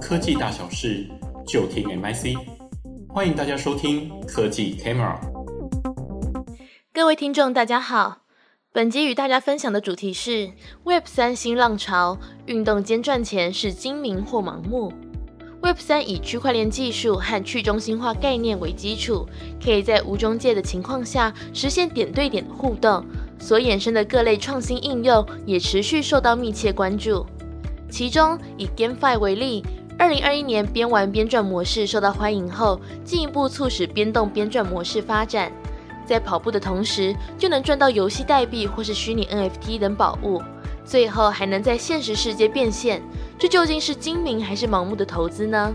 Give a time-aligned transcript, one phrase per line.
[0.00, 1.06] 科技大小事，
[1.46, 2.36] 就听 MIC。
[3.08, 5.18] 欢迎大家收听科技 Camera。
[6.92, 8.18] 各位听众，大家好。
[8.72, 10.50] 本集与大家分享的主题是
[10.84, 14.92] Web 三新浪潮，运动兼赚钱是精明或盲目。
[15.62, 19.26] Web 三以区块链技术和去中心化概念为基础，
[19.62, 23.04] 可以在无中介的情况下实现点对点的互动。
[23.38, 27.26] 所衍生的各类创新应用也持续受到密切关注。
[27.92, 29.62] 其中，以 GameFi 为例
[29.98, 35.52] ，2021年边玩边赚模式受到欢迎后，进一步促使边动边赚模式发展。
[36.06, 40.40] 在跑步的同时，就能赚到游戏代币或是虚拟 NFT 等宝物，
[40.86, 43.02] 最后还能在现实世界变现。
[43.38, 45.74] 这究竟是精明还是盲目的投资呢？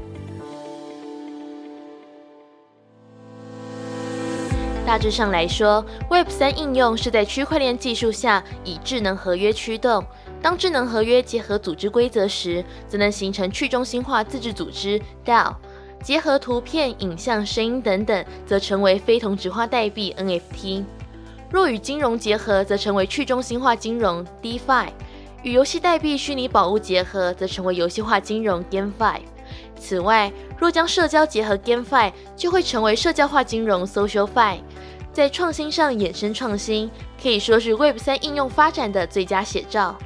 [4.88, 10.04] 大致上来说，Web 三应用是在区块链技术下以智能合约驱动。
[10.42, 15.56] 当智能合约结合组织规则时，则能形成去中心化自治组织 DAO。
[16.04, 20.84] 结合图片、影像、声音等等，则成为非同质化代币 NFT。
[21.50, 24.90] 若与金融结合，则成为去中心化金融 DeFi。
[25.44, 29.20] 与游戏代币、虚拟宝物结合，则成为游戏化金融 GameFi。
[29.76, 34.60] 此外，若将社交结合 GameFi，就会成为社交化金融 SocialFi。
[35.12, 39.98] 在创新上衍生创新，可以说是 Web 三应用发展的最佳写照。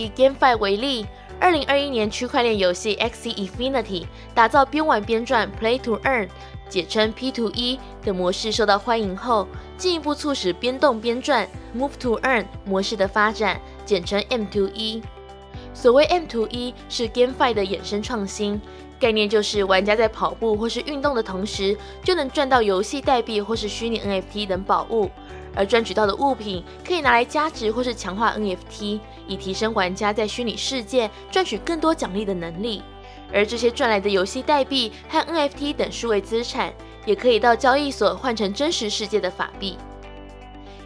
[0.00, 1.06] 以 GameFi 为例，
[1.38, 6.26] 二零二一年区块链游戏 Xe Infinity 打造边玩边赚 Play to Earn，
[6.70, 15.02] 简称 P2E 的模式受到欢迎后，进一步促使边动边赚 Move to Earn 模式的发展，简称 M2E。
[15.74, 18.58] 所谓 M2E 是 GameFi 的衍生创新。
[19.00, 25.10] 概念就是玩家在跑步或是运动的同时，就能赚到游戏代币或是虚拟 NFT 等宝物，
[25.56, 32.82] 而赚取到的物品可以拿来加值或是强化 NFT，以提升玩家在虚拟世界赚取更多奖励的能力。
[33.32, 36.70] 而这些赚来的游戏代币和 NFT 等数位资产，
[37.06, 39.78] 也可以到交易所换成真实世界的法币。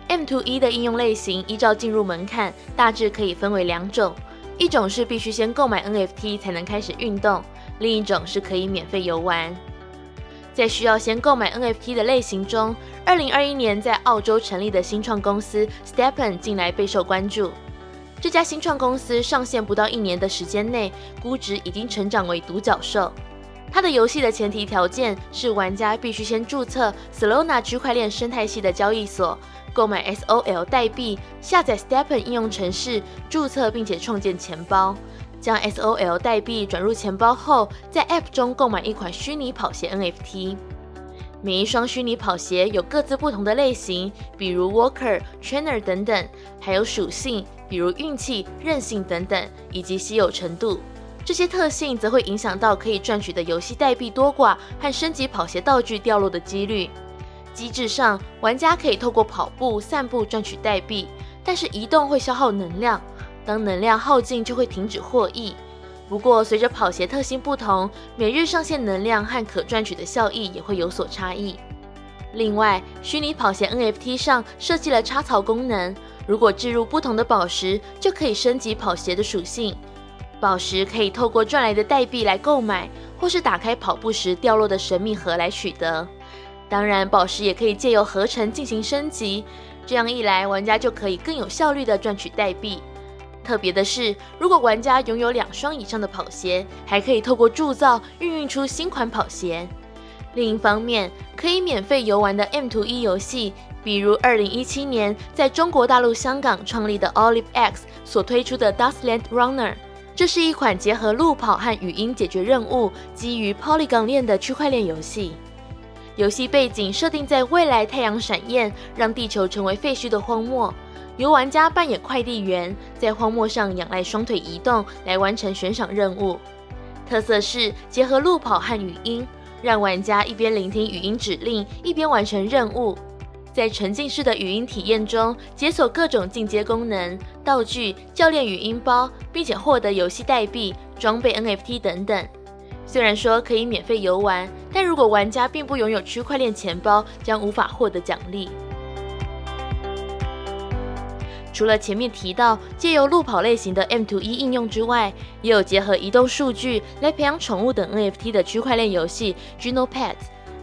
[0.08, 4.14] M2E 的应用类型依照进入门槛，大致可以分为两种，
[4.58, 7.42] 一种是必须先购买 NFT 才能开始运动。
[7.78, 9.54] 另一种是可以免费游玩，
[10.52, 12.74] 在需要先购买 NFT 的类型中，
[13.04, 17.50] 二零二一年在澳洲成立的新创公司 Stepen 近来备受关注。
[18.20, 20.90] 这家新创公司上线不到一年的时间内，
[21.20, 23.12] 估值已经成长为独角兽。
[23.70, 29.36] 它的游戏的前提条件是玩家必须先注册 Solana 区块链生态系的交易所，
[29.72, 34.94] 购买 SOL 代币，下载 Stepen 应用程式，注册并且创建钱包。
[35.44, 40.56] 将 SOL 代币转入钱包后，在 App 中购买一款虚拟跑鞋 NFT。
[41.42, 46.26] 每一双虚拟跑鞋有各自不同的类型，比如 Walker、Trainer 等等，
[46.58, 50.80] 还有属性，比如运气、韧性等等，以及稀有程度。
[51.26, 56.88] 这些特性则会影响到可以赚取的游戏代币多寡和升级跑鞋道具掉落的几率。
[57.52, 61.06] 机制上，玩家可以透过跑步、散步赚取代币，
[61.44, 62.98] 但是移动会消耗能量。
[63.44, 65.54] 当能量耗尽，就会停止获益。
[66.08, 71.56] 不过，随着跑鞋特性不同，每日上限能量和可赚取的效益也会有所差异。
[72.34, 75.94] 另外，虚拟跑鞋 NFT 上设计了插槽功能，
[76.26, 79.76] 如果置入不同的宝石，就可以升级跑鞋的属性。
[80.40, 86.06] 宝石可以透过赚来的代币来购买，或是打开跑步时掉落的神秘盒来取得。
[86.68, 89.44] 当然，宝石也可以借由合成进行升级。
[89.86, 92.82] 这样一来，玩家就可以更有效率地赚取代币。
[93.44, 99.68] 特别的是，如果玩家拥有两双以上的跑鞋，还可以透过铸造孕育出新款跑鞋。
[100.34, 103.52] 另一方面，可以免费游玩的 M2E 游戏，
[103.84, 109.74] 比如2017年在中国大陆香港创立的 Olive X 所推出的 Dustland Runner，
[110.16, 115.34] 这是一款结合路跑和语音解决任务，基于 Polygon 链的区块链游戏。
[116.16, 120.72] 游戏背景设定在未来太阳闪焰，让地球成为废墟的荒漠。
[121.16, 126.38] 由玩家扮演快递员，在荒漠上仰赖双腿移动来完成悬赏任务。
[127.08, 129.26] 特色是结合路跑和语音，
[129.62, 132.96] 让玩家一边聆听语音指令，一边完成任务。
[133.52, 142.26] 在沉浸式的语音体验中，解锁各种进阶功能、道具、教练语音包，并且获得游戏代币、装备 NFT 等等。
[142.84, 148.48] 虽然说可以免费游玩，但如果玩家并不拥有区块链钱包，将无法获得奖励。
[151.54, 155.10] 除了前面提到借由路跑类型的 M2E 应用之外，
[155.40, 160.16] 也有结合移动数据来培养宠物等 NFT 的区块链游戏 Geno Pet。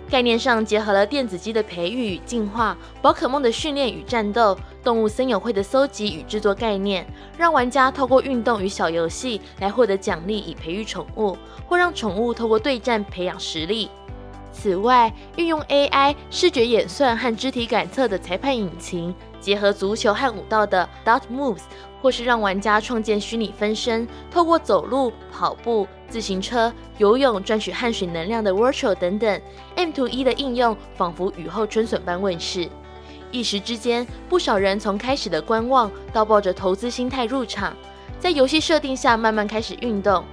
[0.09, 7.07] 概念上结合了电子鸡的培育与进化、宝可梦的训练与战斗、动物森友会的搜集与制作概念，
[7.37, 13.89] 让玩家透过运动与小游戏来获得奖励以培育宠物，或让宠物透过对战培养实力。
[14.51, 21.63] 此外，运用 AI 视觉演算和肢体感测的裁判引擎，结合足球和武道的 Dot Moves，
[22.01, 29.41] 或是让玩家创建虚拟分身，透过走路、跑步、自行车、游泳赚取汗水能量的 Virtual 等等
[29.75, 32.69] ，M to E 的应用仿佛雨后春笋般问世。
[33.31, 37.75] 一时之间，不少人从开始的观望到抱着投资心态入场，
[38.19, 40.23] 在游戏设定下慢慢开始运动。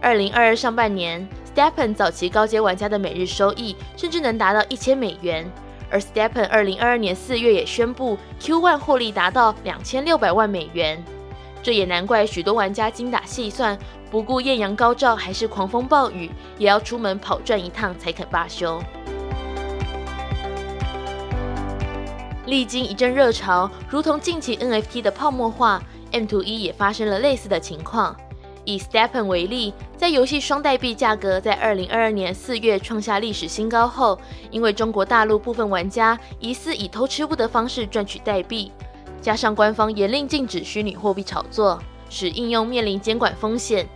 [0.00, 1.28] 二零二二上半年。
[1.54, 5.48] STEPN 早期高阶玩家的每日收益甚至能达到一千美元，
[5.94, 11.00] 而 STEPN 二零二二年四月也宣布 Q1 获利达到两千六百万美元，
[11.62, 13.78] 这也难怪许多玩家精打细算，
[14.10, 18.82] 不顾艳阳高照还是狂风暴雨，也要出门跑转一趟才肯罢休。
[22.46, 25.80] 历经一阵热潮，如同近期 NFT 的泡沫化
[26.10, 28.16] ，M2E 也发生了类似的情况。
[28.64, 29.72] 以 STEPN 为例，
[30.04, 34.20] 在游戏双代币价格在二零二二年四月创下历史新高后，
[34.50, 38.70] 因为中国大陆部分玩家疑似以偷吃物的方式赚取代币，
[39.22, 43.88] 加上官方严令禁止虚拟货币炒作，使应用面临监管风险。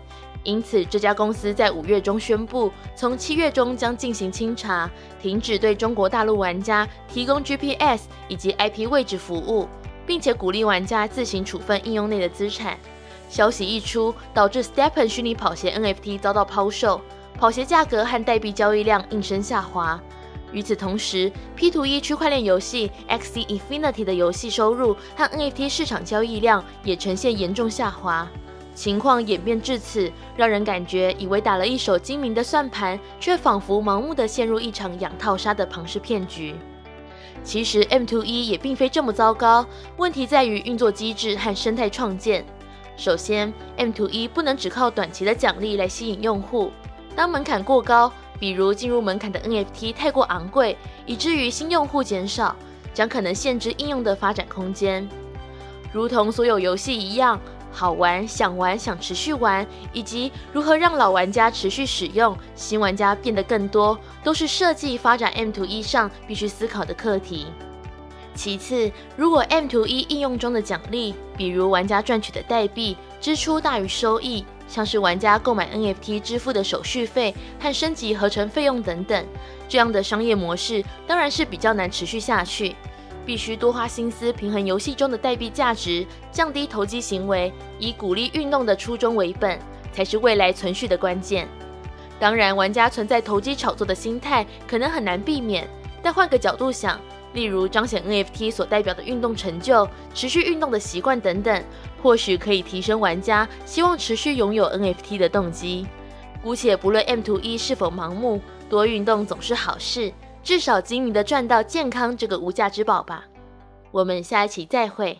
[0.45, 4.91] 因此，这家公司在五月中宣布，从七月中将进行清查，
[5.21, 9.69] 停止对中国大陆玩家提供 GPS 以及 IP 位置服务，
[10.07, 12.79] 并且鼓励玩家自行处分应用内的资产。
[13.29, 17.01] 消息一出，导致 Stepen 虚拟跑鞋 NFT 遭到抛售，
[17.39, 20.01] 跑鞋价格和代币交易量应声下滑。
[20.51, 28.27] 与此同时，P2E 区块链游戏 Axie Infinity 的游戏收入和 NFT 市场交易量也呈现严重下滑。
[28.75, 36.55] 情况演变至此，让人感觉以为打了一手精明的算盘，却仿佛盲目的陷入一场养套杀的庞氏骗局。
[37.45, 39.67] 其实 M2E 也并非这么糟糕，
[39.97, 42.45] 问题在于运作机制和生态创建。
[42.99, 46.73] 首先，M to E 不能只靠短期的奖励来吸引用户。
[47.15, 52.57] 当门槛过高，比如进入门槛的 NFT 太过昂贵，以至于新用户减少，
[52.93, 55.09] 将可能限制应用的发展空间。
[55.93, 57.41] 如同所有游戏一样，
[57.71, 67.47] 好玩、想玩、想持续玩，以及如何让老玩家持续使用、新玩家变得更多，都是设计发展 M to E 上必须思考的课题。
[68.39, 79.27] 其次，如果 M2E 应用中的奖励，比如玩家赚取的代币支出大于收益，像是玩家购买 NFT 支付的手续费和升级合成费用等等，
[79.69, 82.77] 这样的商业模式当然是比较难持续下去。
[83.27, 89.59] 必须多花心思平衡游戏中的代币价值，降低投机行为，以鼓励运动的初衷为本，
[89.93, 91.49] 才是未来存续的关键。
[92.21, 95.69] 当然，玩家存在投机炒作的心态，可能很难避免，
[96.01, 97.01] 但换个角度想。
[97.33, 101.63] 例如彰显 NFT 所代表的运动成就、持续运动的习惯等等，
[102.03, 105.87] 或许可以提升玩家希望持续拥有 NFT 的动机。
[106.43, 113.25] 姑且不论 M2E 是否盲目，多运动总是好事，至少精明的赚到健康这个无价之宝吧。
[113.91, 115.19] 我们下一期再会。